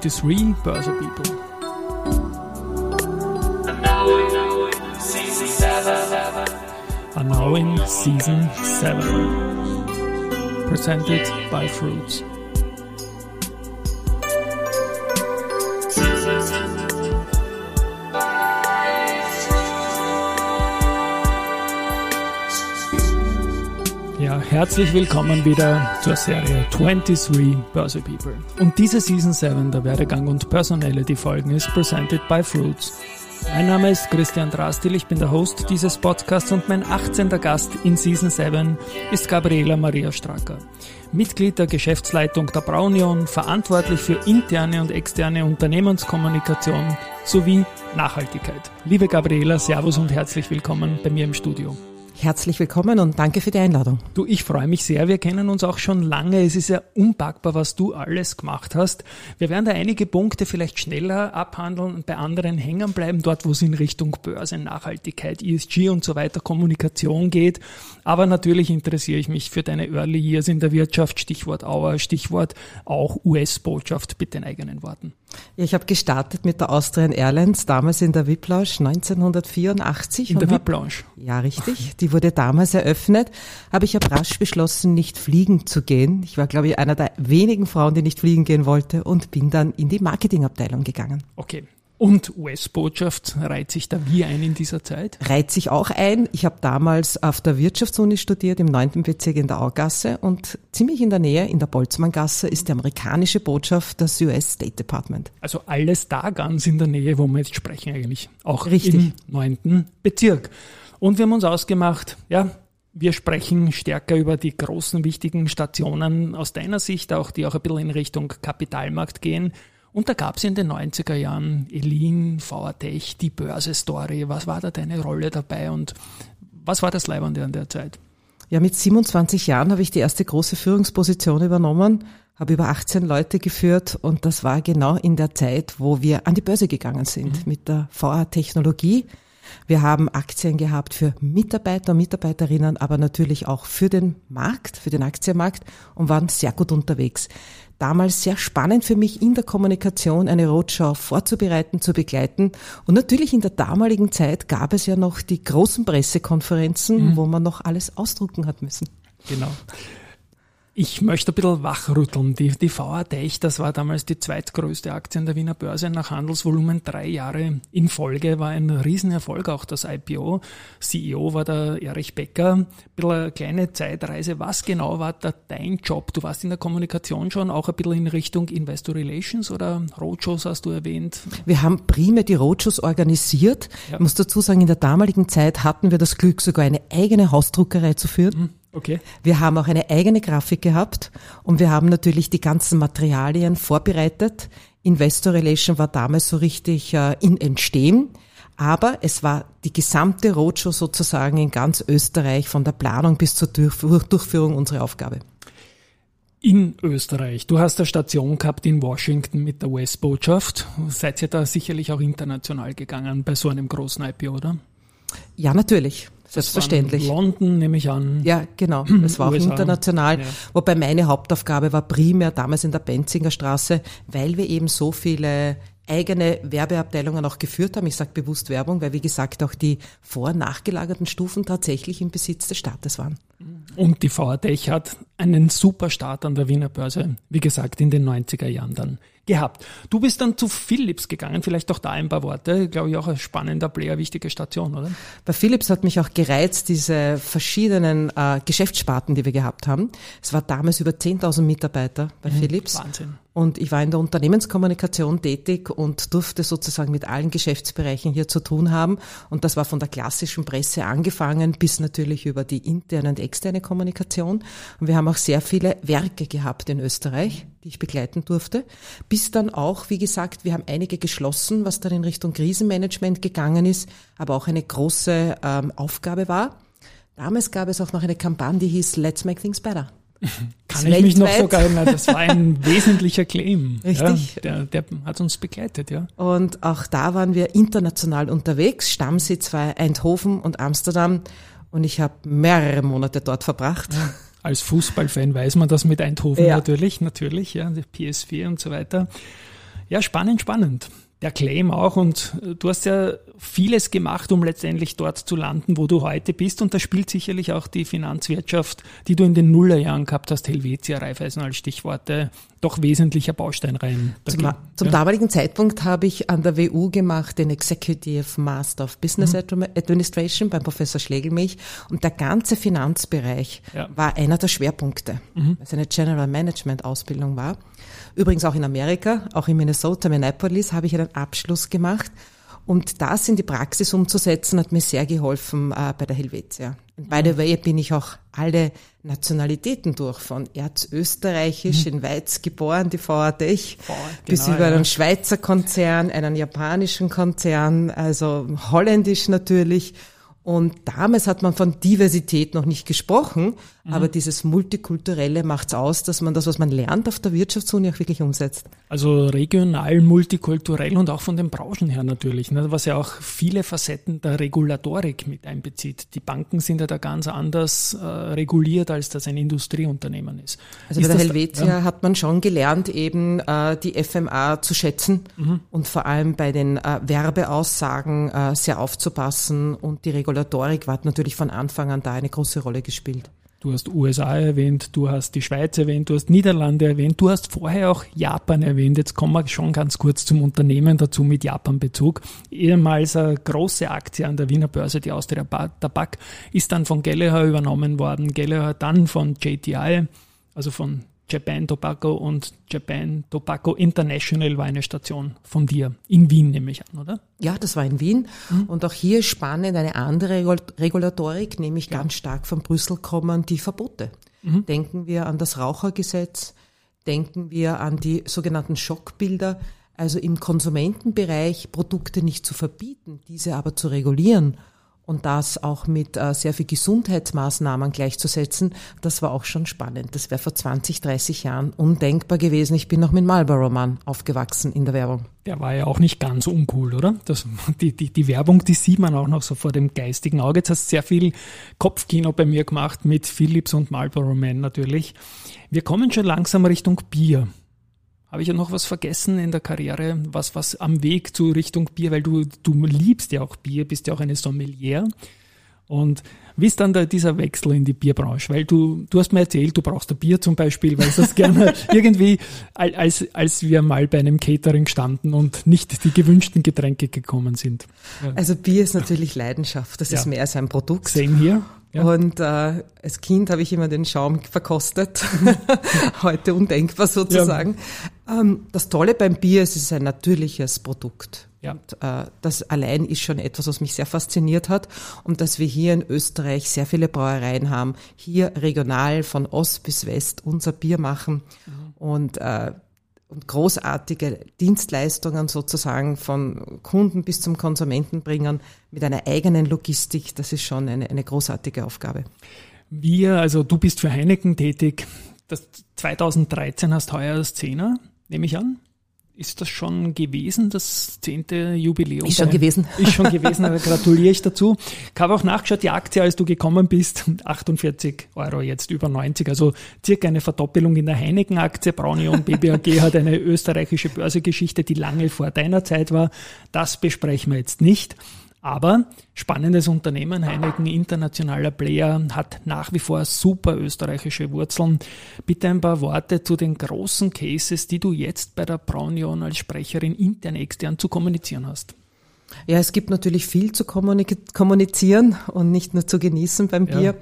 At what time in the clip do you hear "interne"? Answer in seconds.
44.26-44.80, 262.58-263.10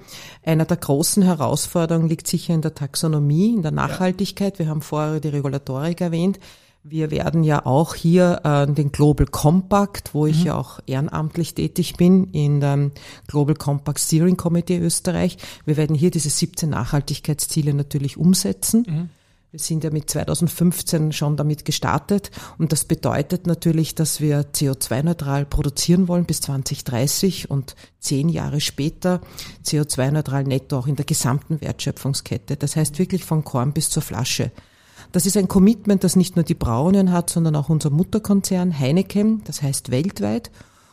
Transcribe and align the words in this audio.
Einer 0.43 0.65
der 0.65 0.79
großen 0.79 1.23
Herausforderungen 1.23 2.09
liegt 2.09 2.27
sicher 2.27 2.55
in 2.55 2.63
der 2.63 2.75
Taxonomie, 2.75 3.55
in 3.55 3.63
der 3.63 3.71
Nachhaltigkeit. 3.71 4.55
Ja. 4.55 4.65
Wir 4.65 4.71
haben 4.71 4.81
vorher 4.81 5.21
die 5.21 5.29
Regulatorik 5.29 6.01
erwähnt. 6.01 6.41
Wir 6.85 7.11
werden 7.11 7.45
ja 7.45 7.67
auch 7.67 7.95
hier 7.95 8.41
äh, 8.45 8.73
den 8.73 8.93
Global 8.93 9.27
Compact, 9.27 10.15
wo 10.15 10.27
ich 10.27 10.41
mhm. 10.41 10.47
ja 10.47 10.55
auch 10.57 10.81
ehrenamtlich 10.87 11.55
tätig 11.55 11.95
bin, 11.97 12.25
in 12.33 12.61
dem 12.61 12.93
Global 13.27 13.55
Compact 13.55 13.99
Steering 13.99 14.37
Committee 14.37 14.79
Österreich. 14.79 15.37
Wir 15.65 15.77
werden 15.77 15.97
hier 15.97 16.11
diese 16.11 16.31
17 16.31 16.71
Nachhaltigkeitsziele 16.71 17.75
natürlich 17.75 18.17
umsetzen. 18.17 18.87
Mhm. 18.89 19.11
Wir 19.51 19.61
sind 19.61 19.83
ja 19.83 19.91
mit 19.91 20.11
2015 20.11 21.13
schon 21.13 21.39
damit 21.39 21.65
gestartet 21.65 22.31
und 22.59 22.71
das 22.71 22.85
bedeutet 22.85 23.47
natürlich, 23.47 23.95
dass 23.95 24.21
wir 24.21 24.43
CO2-neutral 24.53 25.47
produzieren 25.47 26.07
wollen 26.07 26.27
bis 26.27 26.43
2030 26.43 27.51
und 27.51 27.75
zehn 27.99 28.29
Jahre 28.29 28.61
später 28.61 29.23
CO2-neutral 29.65 30.45
netto 30.45 30.79
auch 30.79 30.87
in 30.87 30.97
der 30.97 31.07
gesamten 31.07 31.63
Wertschöpfungskette. 31.63 32.59
Das 32.59 32.77
heißt 32.77 32.99
wirklich 32.99 33.25
von 33.25 33.43
Korn 33.43 33.73
bis 33.73 33.89
zur 33.89 34.03
Flasche. 34.03 34.53
Das 35.13 35.25
ist 35.25 35.37
ein 35.37 35.49
Commitment, 35.49 36.05
das 36.05 36.17
nicht 36.17 36.37
nur 36.37 36.45
die 36.45 36.55
Braunion 36.55 37.13
hat, 37.13 37.31
sondern 37.31 37.57
auch 37.57 37.69
unser 37.69 37.91
Mutterkonzern 37.91 38.79
Heineken, 38.79 39.43
das 39.45 39.63
heißt 39.63 39.91
weltweit. 39.91 40.51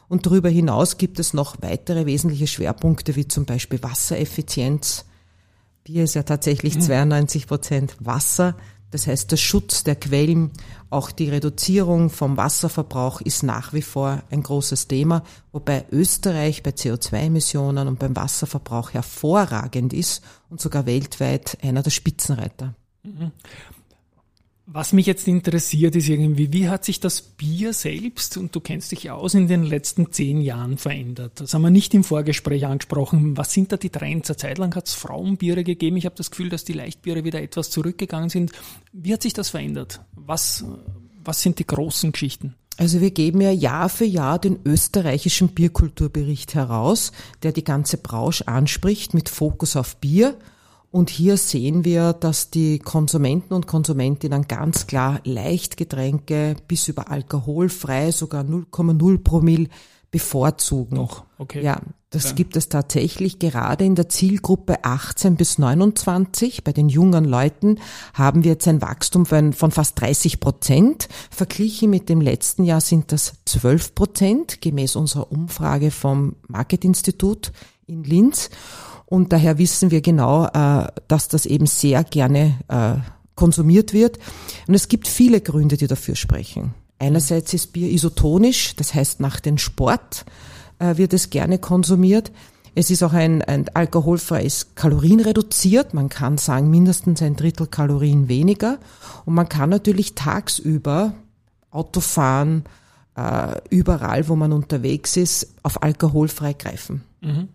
Und 0.08 0.26
darüber 0.26 0.50
hinaus 0.50 0.98
gibt 0.98 1.20
es 1.20 1.34
noch 1.34 1.58
weitere 1.62 2.06
wesentliche 2.06 2.48
Schwerpunkte, 2.48 3.16
wie 3.16 3.28
zum 3.28 3.46
Beispiel 3.46 3.82
Wassereffizienz. 3.82 5.06
Bier 5.84 6.04
ist 6.04 6.16
ja 6.16 6.24
tatsächlich 6.24 6.80
92 6.80 7.48
Prozent 7.48 7.96
Wasser. 8.00 8.56
Das 8.92 9.08
heißt, 9.08 9.32
der 9.32 9.38
Schutz 9.38 9.84
der 9.84 9.96
Quellen, 9.96 10.52
auch 10.90 11.12
die 11.12 11.30
Reduzierung 11.30 12.10
vom 12.10 12.38
Wasserverbrauch 12.38 13.20
ist 13.20 13.44
nach 13.44 13.74
wie 13.74 13.82
vor 13.82 14.24
ein 14.30 14.42
großes 14.42 14.88
Thema, 14.88 15.24
wobei 15.52 15.86
Österreich 15.92 16.64
bei 16.64 16.72
CO2-Emissionen 16.72 17.88
und 17.88 18.00
beim 18.00 18.16
Wasserverbrauch 18.16 18.94
hervorragend 18.94 19.92
ist 19.92 20.24
und 20.50 20.62
sogar 20.62 20.86
weltweit 20.86 21.58
einer 21.62 21.84
der 21.84 21.92
Spitzenreiter. 21.92 22.76
Was 24.68 24.94
mich 24.94 25.06
jetzt 25.06 25.28
interessiert, 25.28 25.96
ist 25.96 26.10
irgendwie, 26.10 26.52
wie 26.52 26.70
hat 26.70 26.84
sich 26.86 27.00
das 27.00 27.22
Bier 27.22 27.72
selbst, 27.72 28.36
und 28.36 28.56
du 28.56 28.60
kennst 28.60 28.92
dich 28.92 29.12
aus, 29.12 29.36
in 29.36 29.48
den 29.48 29.64
letzten 29.64 30.12
zehn 30.12 30.42
Jahren 30.42 30.80
verändert? 30.80 31.40
Das 31.40 31.54
haben 31.54 31.62
wir 31.62 31.70
nicht 31.70 31.94
im 31.94 32.04
Vorgespräch 32.04 32.66
angesprochen. 32.66 33.38
Was 33.38 33.54
sind 33.54 33.72
da 33.72 33.78
die 33.78 33.92
Trends? 33.92 34.30
Eine 34.30 34.38
Zeit 34.38 34.58
lang 34.58 34.76
hat 34.76 34.88
es 34.88 34.96
Frauenbiere 34.96 35.64
gegeben. 35.64 35.98
Ich 35.98 36.06
habe 36.06 36.16
das 36.16 36.32
Gefühl, 36.32 36.50
dass 36.50 36.64
die 36.64 36.74
Leichtbiere 36.74 37.24
wieder 37.24 37.44
etwas 37.44 37.70
zurückgegangen 37.70 38.30
sind. 38.30 38.54
Wie 38.92 39.14
hat 39.14 39.22
sich 39.22 39.34
das 39.34 39.50
verändert? 39.50 40.02
Was, 40.16 40.66
was 41.24 41.44
sind 41.44 41.60
die 41.60 41.68
großen 41.68 42.12
Geschichten? 42.12 42.56
Also 42.78 43.02
wir 43.02 43.12
geben 43.12 43.42
ja 43.42 43.52
Jahr 43.52 43.88
für 43.88 44.06
Jahr 44.06 44.40
den 44.40 44.60
österreichischen 44.66 45.50
Bierkulturbericht 45.50 46.56
heraus, 46.56 47.12
der 47.44 47.52
die 47.52 47.64
ganze 47.64 47.98
Branche 47.98 48.48
anspricht 48.48 49.14
mit 49.14 49.30
Fokus 49.30 49.76
auf 49.76 49.98
Bier. 49.98 50.38
Und 50.96 51.10
hier 51.10 51.36
sehen 51.36 51.84
wir, 51.84 52.14
dass 52.14 52.52
die 52.52 52.80
Konsumenten 52.80 53.54
und 53.54 53.68
Konsumentinnen 53.68 54.48
ganz 54.48 54.88
klar 54.88 55.20
Leichtgetränke 55.26 56.56
bis 56.70 56.88
über 56.88 57.12
alkoholfrei, 57.12 58.12
sogar 58.12 58.46
0,0 58.46 59.18
Promille 59.22 59.68
bevorzugen. 60.10 60.96
Noch, 60.96 61.26
okay. 61.38 61.62
Ja, 61.62 61.82
das 62.12 62.30
ja. 62.30 62.32
gibt 62.32 62.56
es 62.56 62.70
tatsächlich 62.70 63.40
gerade 63.40 63.84
in 63.84 63.96
der 63.96 64.08
Zielgruppe 64.08 64.86
18 64.86 65.36
bis 65.36 65.58
29. 65.58 66.64
Bei 66.64 66.72
den 66.72 66.88
jungen 66.88 67.26
Leuten 67.26 67.80
haben 68.14 68.46
wir 68.46 68.52
jetzt 68.52 68.68
ein 68.70 68.82
Wachstum 68.82 69.26
von, 69.26 69.52
von 69.52 69.72
fast 69.72 70.00
30 70.00 70.40
Prozent. 70.40 71.10
Verglichen 71.30 71.90
mit 71.90 72.08
dem 72.08 72.22
letzten 72.22 72.64
Jahr 72.64 72.80
sind 72.80 73.12
das 73.12 73.34
12 73.44 73.96
Prozent, 73.96 74.62
gemäß 74.62 74.96
unserer 74.96 75.30
Umfrage 75.30 75.92
vom 75.92 76.38
Marketinstitut 76.48 77.52
in 77.86 78.06
Linz. 78.06 78.50
Und 79.06 79.34
daher 79.34 79.58
wissen 79.58 79.92
wir 79.92 80.02
genau, 80.02 80.46
äh, 80.48 80.88
dass 81.08 81.28
das 81.28 81.46
eben 81.46 81.68
sehr 81.68 82.04
gerne 82.04 82.56
äh, 82.68 82.96
konsumiert 83.36 83.94
wird. 83.94 84.18
Und 84.68 84.74
es 84.74 84.88
gibt 84.88 85.08
viele 85.08 85.42
Gründe, 85.42 85.78
die 85.78 85.88
dafür 85.88 86.16
sprechen. 86.16 86.74
Einerseits 86.98 87.54
ist 87.54 87.74
Bier 87.74 87.90
isotonisch, 87.90 88.76
das 88.76 88.94
heißt 88.94 89.20
nach 89.20 89.40
dem 89.40 89.58
Sport 89.58 90.26
äh, 90.80 90.98
wird 90.98 91.14
es 91.14 91.30
gerne 91.30 91.60
konsumiert. 91.60 92.32
Es 92.74 92.90
ist 92.90 93.04
auch 93.04 93.14
ein, 93.14 93.42
ein 93.42 93.70
alkoholfreies 93.74 94.76
kalorienreduziert. 94.76 95.94
Man 95.94 96.10
kann 96.10 96.38
sagen, 96.38 96.70
mindestens 96.70 97.22
ein 97.22 97.36
Drittel 97.36 97.68
Kalorien 97.68 98.28
weniger. 98.28 98.80
Und 99.24 99.34
man 99.34 99.48
kann 99.48 99.70
natürlich 99.70 100.16
tagsüber 100.16 101.14
Autofahren, 101.72 102.66
überall, 103.70 104.28
wo 104.28 104.36
man 104.36 104.52
unterwegs 104.52 105.16
ist, 105.16 105.54
auf 105.64 105.82
alkoholfrei 105.82 106.52
greifen. 106.52 107.04
Mhm. 107.22 107.48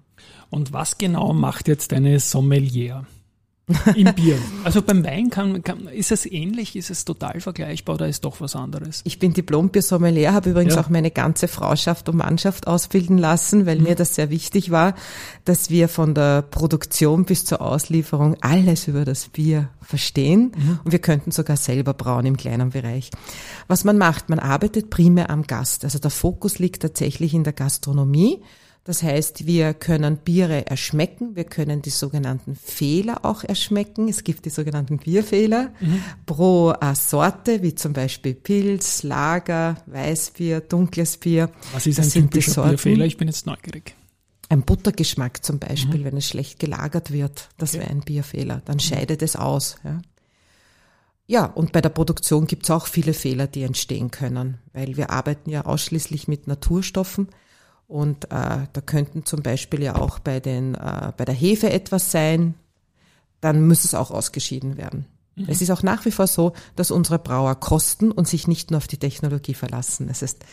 Und 0.51 0.73
was 0.73 0.99
genau 0.99 1.33
macht 1.33 1.69
jetzt 1.69 1.93
eine 1.93 2.19
Sommelier? 2.19 3.07
Im 3.95 4.15
Bier. 4.15 4.37
Also 4.65 4.83
beim 4.83 5.05
Wein 5.05 5.31
kann, 5.31 5.63
kann, 5.63 5.87
ist 5.87 6.13
es 6.13 6.27
ähnlich, 6.27 6.77
ist 6.77 6.91
es 6.91 7.05
total 7.05 7.41
vergleichbar 7.41 7.95
oder 7.95 8.09
ist 8.09 8.25
doch 8.25 8.41
was 8.41 8.55
anderes? 8.55 9.01
Ich 9.05 9.19
bin 9.19 9.33
Diplom-Bier-Sommelier, 9.33 10.33
habe 10.35 10.51
übrigens 10.51 10.75
ja. 10.75 10.81
auch 10.83 10.91
meine 10.91 11.11
ganze 11.11 11.49
Frauschaft 11.49 12.09
und 12.09 12.17
Mannschaft 12.17 12.67
ausbilden 12.67 13.17
lassen, 13.17 13.65
weil 13.65 13.79
mhm. 13.79 13.85
mir 13.85 13.95
das 13.95 14.15
sehr 14.15 14.29
wichtig 14.29 14.71
war, 14.71 14.95
dass 15.45 15.71
wir 15.71 15.89
von 15.89 16.15
der 16.15 16.43
Produktion 16.43 17.25
bis 17.25 17.45
zur 17.45 17.63
Auslieferung 17.63 18.37
alles 18.43 18.87
über 18.87 19.05
das 19.05 19.29
Bier 19.29 19.71
verstehen 19.81 20.53
mhm. 20.57 20.81
und 20.85 20.93
wir 20.93 20.99
könnten 20.99 21.31
sogar 21.31 21.57
selber 21.57 21.95
brauen 21.95 22.27
im 22.27 22.37
kleinen 22.37 22.71
Bereich. 22.71 23.11
Was 23.67 23.85
man 23.85 23.97
macht, 23.97 24.29
man 24.29 24.39
arbeitet 24.41 24.91
primär 24.91 25.31
am 25.31 25.45
Gast. 25.45 25.85
Also 25.85 25.99
der 25.99 26.11
Fokus 26.11 26.59
liegt 26.59 26.83
tatsächlich 26.83 27.33
in 27.33 27.45
der 27.45 27.55
Gastronomie. 27.55 28.41
Das 28.85 29.03
heißt, 29.03 29.47
wir 29.47 29.75
können 29.75 30.17
Biere 30.17 30.67
erschmecken, 30.67 31.37
wir 31.37 31.45
können 31.45 31.83
die 31.83 31.91
sogenannten 31.91 32.57
Fehler 32.57 33.25
auch 33.27 33.45
erschmecken. 33.45 34.09
Es 34.09 34.25
gibt 34.25 34.47
die 34.47 34.51
sogenannten 34.51 34.99
Bierfehler 34.99 35.71
mhm. 35.81 36.03
pro 36.25 36.75
Sorte, 36.95 37.63
wie 37.63 37.75
zum 37.75 37.93
Beispiel 37.93 38.35
Pilz, 38.35 39.03
Lager, 39.03 39.77
Weißbier, 39.87 40.63
dunkles 40.63 41.19
Bier. 41.19 41.51
Was 41.73 41.87
ist 41.87 41.99
das 41.99 42.17
ein 42.17 42.31
typischer 42.31 42.67
Bierfehler? 42.69 43.05
Ich 43.05 43.19
bin 43.19 43.29
jetzt 43.29 43.47
neugierig. 43.47 43.95
Ein 44.49 44.63
Buttergeschmack 44.63 45.45
zum 45.45 45.59
Beispiel, 45.59 46.01
mhm. 46.01 46.05
wenn 46.05 46.17
es 46.17 46.27
schlecht 46.27 46.59
gelagert 46.59 47.13
wird, 47.13 47.51
das 47.59 47.75
okay. 47.75 47.83
wäre 47.83 47.91
ein 47.91 48.01
Bierfehler. 48.01 48.63
Dann 48.65 48.77
mhm. 48.77 48.81
scheidet 48.81 49.23
es 49.23 49.37
aus. 49.37 49.77
Ja. 49.85 50.01
Ja, 51.27 51.45
und 51.45 51.71
bei 51.71 51.81
der 51.81 51.91
Produktion 51.91 52.49
gibt 52.49 52.65
es 52.65 52.71
auch 52.71 52.89
viele 52.89 53.15
Fehler, 53.15 53.47
die 53.47 53.63
entstehen 53.63 54.11
können, 54.11 54.59
weil 54.73 54.97
wir 54.97 55.11
arbeiten 55.11 55.49
ja 55.49 55.65
ausschließlich 55.65 56.27
mit 56.27 56.49
Naturstoffen. 56.49 57.29
Und 57.91 58.27
äh, 58.27 58.69
da 58.73 58.81
könnten 58.87 59.27
zum 59.27 59.43
Beispiel 59.43 59.83
ja 59.83 59.97
auch 59.97 60.21
bei, 60.21 60.39
den, 60.39 60.77
äh, 60.77 61.13
bei 61.17 61.25
der 61.25 61.35
Hefe 61.35 61.71
etwas 61.71 62.13
sein, 62.13 62.55
dann 63.41 63.67
muss 63.67 63.83
es 63.83 63.95
auch 63.95 64.13
ausgeschieden 64.13 64.77
werden. 64.77 65.07
Mhm. 65.35 65.47
Es 65.49 65.61
ist 65.61 65.73
auch 65.73 65.83
nach 65.83 66.05
wie 66.05 66.13
vor 66.13 66.29
so, 66.29 66.53
dass 66.77 66.93
unsere 66.93 67.19
Brauer 67.19 67.57
kosten 67.57 68.13
und 68.13 68.29
sich 68.29 68.47
nicht 68.47 68.71
nur 68.71 68.79
auf 68.79 68.87
die 68.87 68.99
Technologie 68.99 69.55
verlassen. 69.55 70.09
Es 70.09 70.23
ist 70.23 70.45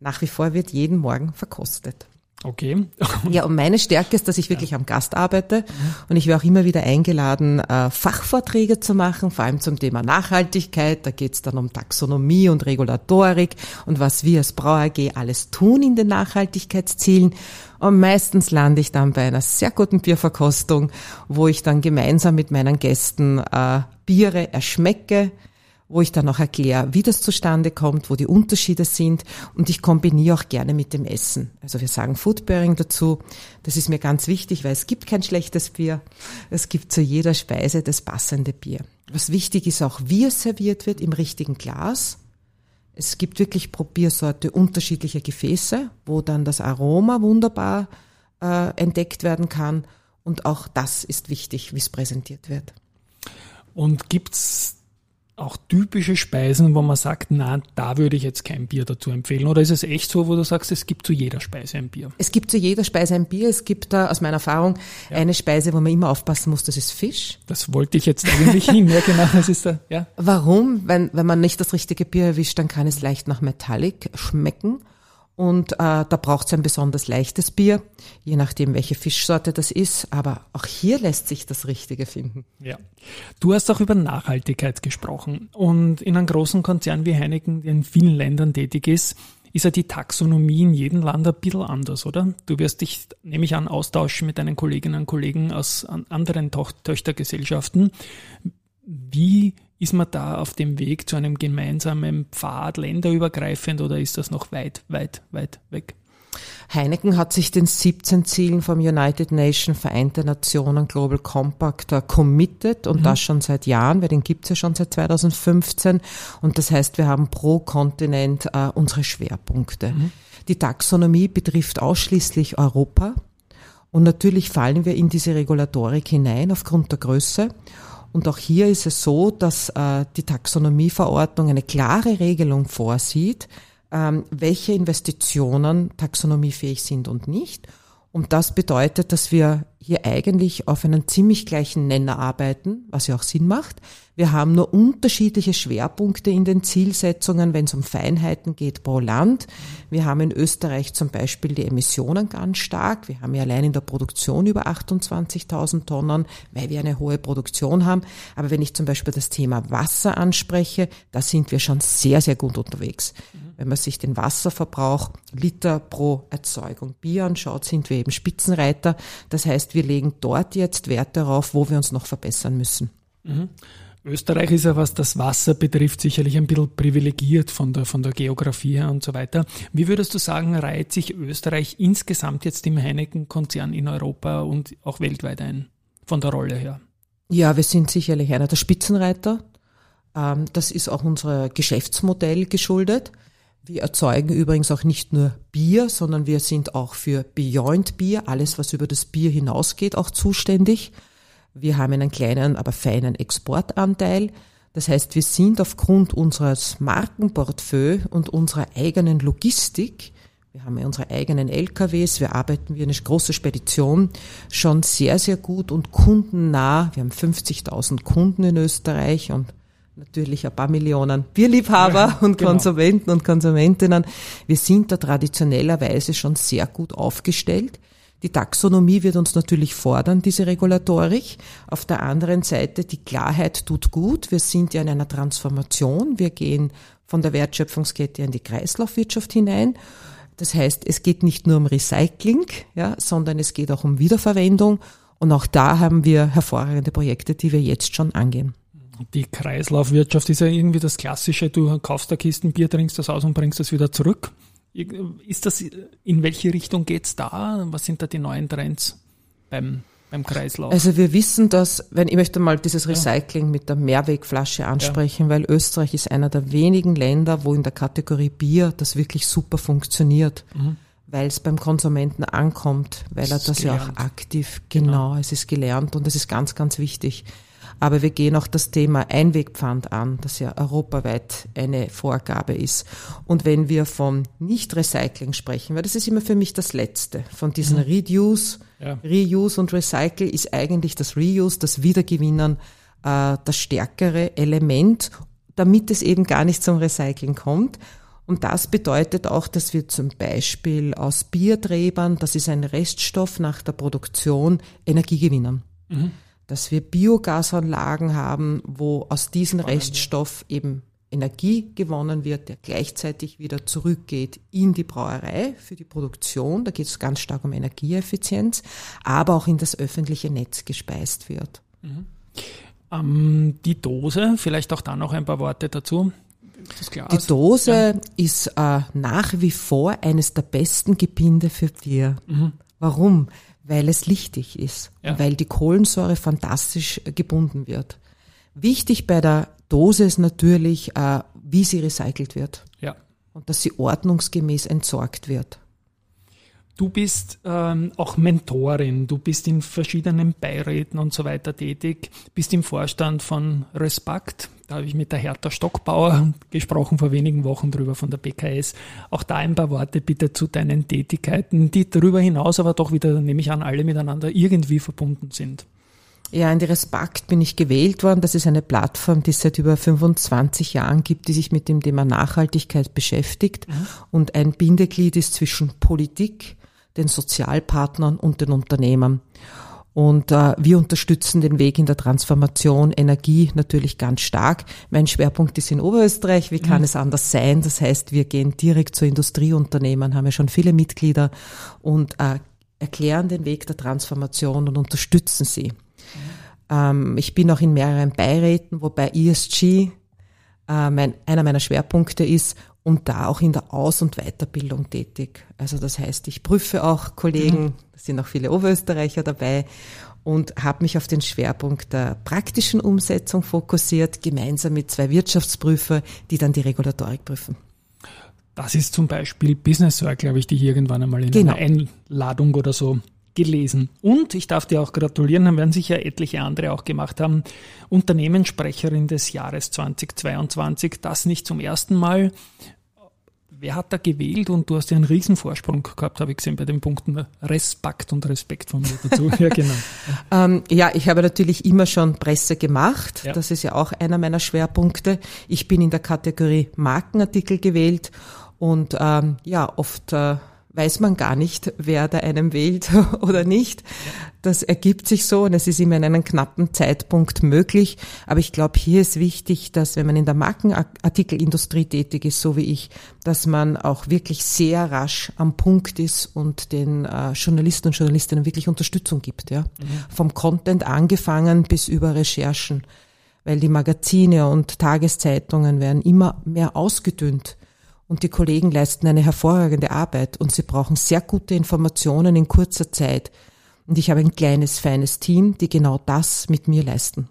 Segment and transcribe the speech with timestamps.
[0.00, 2.06] nach wie vor wird jeden Morgen verkostet.
[2.44, 2.86] Okay.
[3.30, 4.78] ja, und meine Stärke ist, dass ich wirklich ja.
[4.78, 5.60] am Gast arbeite.
[5.60, 5.94] Mhm.
[6.10, 10.02] Und ich werde auch immer wieder eingeladen, äh, Fachvorträge zu machen, vor allem zum Thema
[10.02, 11.06] Nachhaltigkeit.
[11.06, 15.50] Da geht es dann um Taxonomie und Regulatorik und was wir als Brau AG alles
[15.50, 17.34] tun in den Nachhaltigkeitszielen.
[17.78, 20.90] Und meistens lande ich dann bei einer sehr guten Bierverkostung,
[21.28, 25.32] wo ich dann gemeinsam mit meinen Gästen äh, Biere erschmecke,
[25.88, 29.22] wo ich dann auch erkläre, wie das zustande kommt, wo die Unterschiede sind
[29.54, 31.50] und ich kombiniere auch gerne mit dem Essen.
[31.60, 33.20] Also wir sagen Foodbearing dazu.
[33.62, 36.00] Das ist mir ganz wichtig, weil es gibt kein schlechtes Bier.
[36.50, 38.80] Es gibt zu jeder Speise das passende Bier.
[39.12, 42.18] Was wichtig ist auch, wie es serviert wird im richtigen Glas.
[42.94, 47.88] Es gibt wirklich pro Biersorte unterschiedliche Gefäße, wo dann das Aroma wunderbar
[48.42, 49.84] äh, entdeckt werden kann.
[50.24, 52.72] Und auch das ist wichtig, wie es präsentiert wird.
[53.74, 54.76] Und gibt's
[55.36, 59.46] auch typische Speisen, wo man sagt, na, da würde ich jetzt kein Bier dazu empfehlen?
[59.46, 62.10] Oder ist es echt so, wo du sagst, es gibt zu jeder Speise ein Bier?
[62.16, 63.50] Es gibt zu jeder Speise ein Bier.
[63.50, 64.78] Es gibt da aus meiner Erfahrung
[65.10, 65.18] ja.
[65.18, 67.38] eine Speise, wo man immer aufpassen muss, das ist Fisch.
[67.46, 70.06] Das wollte ich jetzt eigentlich hin, ja genau, das ist da, ja.
[70.16, 70.82] Warum?
[70.86, 74.78] Wenn, wenn man nicht das richtige Bier erwischt, dann kann es leicht nach Metallic schmecken.
[75.36, 77.82] Und äh, da braucht es ein besonders leichtes Bier,
[78.24, 80.10] je nachdem, welche Fischsorte das ist.
[80.10, 82.46] Aber auch hier lässt sich das Richtige finden.
[82.58, 82.78] Ja.
[83.38, 85.50] Du hast auch über Nachhaltigkeit gesprochen.
[85.52, 89.16] Und in einem großen Konzern wie Heineken, der in vielen Ländern tätig ist,
[89.52, 92.34] ist ja die Taxonomie in jedem Land ein bisschen anders, oder?
[92.46, 97.90] Du wirst dich, nehme ich an, austauschen mit deinen Kolleginnen und Kollegen aus anderen Töchtergesellschaften.
[98.86, 104.30] Wie ist man da auf dem Weg zu einem gemeinsamen Pfad, länderübergreifend, oder ist das
[104.30, 105.94] noch weit, weit, weit weg?
[106.72, 112.86] Heineken hat sich den 17 Zielen vom United Nations Vereinte Nationen Global Compact uh, committed
[112.86, 113.04] und mhm.
[113.04, 116.00] das schon seit Jahren, weil den gibt's ja schon seit 2015
[116.42, 119.92] und das heißt, wir haben pro Kontinent uh, unsere Schwerpunkte.
[119.92, 120.12] Mhm.
[120.48, 123.14] Die Taxonomie betrifft ausschließlich Europa
[123.90, 127.48] und natürlich fallen wir in diese Regulatorik hinein aufgrund der Größe
[128.12, 133.48] Und auch hier ist es so, dass äh, die Taxonomieverordnung eine klare Regelung vorsieht,
[133.92, 137.66] ähm, welche Investitionen taxonomiefähig sind und nicht.
[138.12, 143.14] Und das bedeutet, dass wir hier eigentlich auf einen ziemlich gleichen Nenner arbeiten, was ja
[143.14, 143.80] auch Sinn macht.
[144.16, 149.46] Wir haben nur unterschiedliche Schwerpunkte in den Zielsetzungen, wenn es um Feinheiten geht pro Land.
[149.88, 153.06] Wir haben in Österreich zum Beispiel die Emissionen ganz stark.
[153.06, 157.84] Wir haben ja allein in der Produktion über 28.000 Tonnen, weil wir eine hohe Produktion
[157.84, 158.02] haben.
[158.34, 162.34] Aber wenn ich zum Beispiel das Thema Wasser anspreche, da sind wir schon sehr, sehr
[162.34, 163.14] gut unterwegs.
[163.56, 168.96] Wenn man sich den Wasserverbrauch Liter pro Erzeugung Bier anschaut, sind wir eben Spitzenreiter.
[169.30, 172.90] Das heißt, wir legen dort jetzt Wert darauf, wo wir uns noch verbessern müssen.
[173.22, 173.50] Mhm.
[174.04, 178.12] Österreich ist ja, was das Wasser betrifft, sicherlich ein bisschen privilegiert von der, von der
[178.12, 179.44] Geografie her und so weiter.
[179.72, 185.00] Wie würdest du sagen, reiht sich Österreich insgesamt jetzt im Heineken-Konzern in Europa und auch
[185.00, 185.68] weltweit ein,
[186.06, 186.80] von der Rolle her?
[187.28, 189.40] Ja, wir sind sicherlich einer der Spitzenreiter.
[190.14, 193.10] Ähm, das ist auch unser Geschäftsmodell geschuldet.
[193.68, 198.58] Wir erzeugen übrigens auch nicht nur Bier, sondern wir sind auch für Beyond Bier, alles
[198.58, 200.92] was über das Bier hinausgeht, auch zuständig.
[201.52, 204.30] Wir haben einen kleinen, aber feinen Exportanteil.
[204.72, 210.12] Das heißt, wir sind aufgrund unseres Markenportfolio und unserer eigenen Logistik,
[210.52, 214.10] wir haben ja unsere eigenen LKWs, wir arbeiten wie eine große Spedition,
[214.48, 216.92] schon sehr, sehr gut und kundennah.
[216.94, 219.52] Wir haben 50.000 Kunden in Österreich und
[219.96, 222.50] natürlich ein paar Millionen Bierliebhaber und genau.
[222.50, 224.04] Konsumenten und Konsumentinnen.
[224.46, 227.80] Wir sind da traditionellerweise schon sehr gut aufgestellt.
[228.22, 231.38] Die Taxonomie wird uns natürlich fordern, diese Regulatorik.
[231.66, 234.30] Auf der anderen Seite, die Klarheit tut gut.
[234.30, 236.18] Wir sind ja in einer Transformation.
[236.18, 236.72] Wir gehen
[237.06, 239.74] von der Wertschöpfungskette in die Kreislaufwirtschaft hinein.
[240.38, 244.80] Das heißt, es geht nicht nur um Recycling, ja, sondern es geht auch um Wiederverwendung.
[245.18, 248.54] Und auch da haben wir hervorragende Projekte, die wir jetzt schon angehen.
[249.14, 251.50] Die Kreislaufwirtschaft ist ja irgendwie das Klassische.
[251.50, 254.30] Du kaufst da Kisten Bier, trinkst das aus und bringst das wieder zurück.
[255.26, 255.64] Ist das,
[256.04, 257.64] in welche Richtung geht's da?
[257.70, 258.98] Was sind da die neuen Trends
[259.48, 260.72] beim, beim Kreislauf?
[260.72, 263.50] Also wir wissen, dass, wenn ich möchte mal dieses Recycling ja.
[263.50, 265.28] mit der Mehrwegflasche ansprechen, ja.
[265.30, 269.58] weil Österreich ist einer der wenigen Länder, wo in der Kategorie Bier das wirklich super
[269.58, 270.44] funktioniert.
[270.54, 273.80] Mhm weil es beim Konsumenten ankommt, weil er das gelernt.
[273.80, 277.24] ja auch aktiv, genau, genau, es ist gelernt und es ist ganz, ganz wichtig.
[277.78, 282.86] Aber wir gehen auch das Thema Einwegpfand an, das ja europaweit eine Vorgabe ist.
[283.26, 287.52] Und wenn wir von Nicht-Recycling sprechen, weil das ist immer für mich das Letzte, von
[287.52, 287.76] diesen.
[287.78, 288.98] Reduce, ja.
[289.04, 292.56] Reuse und Recycle ist eigentlich das Reuse, das Wiedergewinnen,
[293.02, 295.10] äh, das stärkere Element,
[295.54, 297.78] damit es eben gar nicht zum Recycling kommt.
[298.26, 303.62] Und das bedeutet auch, dass wir zum Beispiel aus Bierträbern, das ist ein Reststoff nach
[303.62, 305.62] der Produktion, Energie gewinnen.
[305.88, 306.10] Mhm
[306.46, 313.64] dass wir Biogasanlagen haben, wo aus diesem Reststoff eben Energie gewonnen wird, der gleichzeitig wieder
[313.64, 316.64] zurückgeht in die Brauerei für die Produktion.
[316.64, 318.62] Da geht es ganz stark um Energieeffizienz,
[319.04, 321.62] aber auch in das öffentliche Netz gespeist wird.
[321.82, 322.06] Mhm.
[322.90, 326.12] Ähm, die Dose, vielleicht auch da noch ein paar Worte dazu.
[327.12, 328.00] Die Dose ja.
[328.16, 332.16] ist äh, nach wie vor eines der besten Gebinde für Bier.
[332.26, 332.52] Mhm.
[332.78, 333.28] Warum?
[333.66, 335.18] Weil es lichtig ist, ja.
[335.18, 337.98] weil die Kohlensäure fantastisch gebunden wird.
[338.54, 342.64] Wichtig bei der Dose ist natürlich, äh, wie sie recycelt wird.
[342.80, 342.96] Ja.
[343.32, 345.58] Und dass sie ordnungsgemäß entsorgt wird.
[346.76, 352.52] Du bist ähm, auch Mentorin, du bist in verschiedenen Beiräten und so weiter tätig, bist
[352.52, 354.50] im Vorstand von Respakt.
[354.66, 358.74] Da habe ich mit der Hertha Stockbauer gesprochen vor wenigen Wochen drüber von der BKS.
[359.10, 363.20] Auch da ein paar Worte bitte zu deinen Tätigkeiten, die darüber hinaus aber doch wieder,
[363.22, 365.64] nehme ich an, alle miteinander irgendwie verbunden sind.
[366.32, 368.20] Ja, in die Respakt bin ich gewählt worden.
[368.20, 371.80] Das ist eine Plattform, die es seit über 25 Jahren gibt, die sich mit dem
[371.80, 373.68] Thema Nachhaltigkeit beschäftigt.
[373.68, 373.86] Mhm.
[374.10, 376.56] Und ein Bindeglied ist zwischen Politik,
[376.96, 379.20] den Sozialpartnern und den Unternehmern.
[379.96, 384.66] Und äh, wir unterstützen den Weg in der Transformation Energie natürlich ganz stark.
[384.90, 386.50] Mein Schwerpunkt ist in Oberösterreich.
[386.50, 386.84] Wie kann mhm.
[386.84, 387.62] es anders sein?
[387.62, 391.30] Das heißt, wir gehen direkt zu Industrieunternehmen, haben ja schon viele Mitglieder
[391.80, 392.40] und äh,
[392.78, 395.68] erklären den Weg der Transformation und unterstützen sie.
[395.68, 395.76] Mhm.
[396.68, 399.64] Ähm, ich bin auch in mehreren Beiräten, wobei ESG
[400.68, 405.44] äh, mein, einer meiner Schwerpunkte ist und da auch in der Aus- und Weiterbildung tätig.
[405.58, 407.72] Also das heißt, ich prüfe auch Kollegen, mhm.
[407.90, 409.64] da sind auch viele Oberösterreicher dabei
[410.22, 416.38] und habe mich auf den Schwerpunkt der praktischen Umsetzung fokussiert, gemeinsam mit zwei Wirtschaftsprüfer, die
[416.38, 417.56] dann die Regulatorik prüfen.
[418.54, 421.54] Das ist zum Beispiel Business Circle, glaube ich, die irgendwann einmal in genau.
[421.54, 423.00] einer Einladung oder so
[423.36, 423.90] gelesen.
[424.02, 427.44] Und ich darf dir auch gratulieren, dann werden sicher etliche andere auch gemacht haben.
[427.88, 432.32] Unternehmenssprecherin des Jahres 2022, das nicht zum ersten Mal.
[433.58, 436.66] Wer hat da gewählt und du hast ja einen Riesenvorsprung gehabt, habe ich gesehen, bei
[436.66, 439.30] den Punkten Respekt und Respekt von mir dazu.
[439.38, 439.74] Ja, genau.
[440.30, 443.24] ähm, ja, ich habe natürlich immer schon Presse gemacht.
[443.24, 443.32] Ja.
[443.32, 445.18] Das ist ja auch einer meiner Schwerpunkte.
[445.48, 448.10] Ich bin in der Kategorie Markenartikel gewählt
[448.58, 450.36] und ähm, ja, oft äh,
[450.76, 453.82] weiß man gar nicht, wer da einem wählt oder nicht.
[454.42, 457.96] Das ergibt sich so und es ist immer in einem knappen Zeitpunkt möglich.
[458.26, 462.56] Aber ich glaube, hier ist wichtig, dass wenn man in der Markenartikelindustrie tätig ist, so
[462.56, 462.90] wie ich,
[463.24, 468.44] dass man auch wirklich sehr rasch am Punkt ist und den äh, Journalisten und Journalistinnen
[468.44, 469.50] wirklich Unterstützung gibt.
[469.50, 469.62] Ja?
[469.62, 469.64] Mhm.
[470.10, 472.84] Vom Content angefangen bis über Recherchen.
[473.44, 477.56] Weil die Magazine und Tageszeitungen werden immer mehr ausgedünnt
[478.08, 482.92] und die Kollegen leisten eine hervorragende Arbeit und sie brauchen sehr gute Informationen in kurzer
[482.92, 483.30] Zeit.
[483.86, 487.28] Und ich habe ein kleines, feines Team, die genau das mit mir leisten.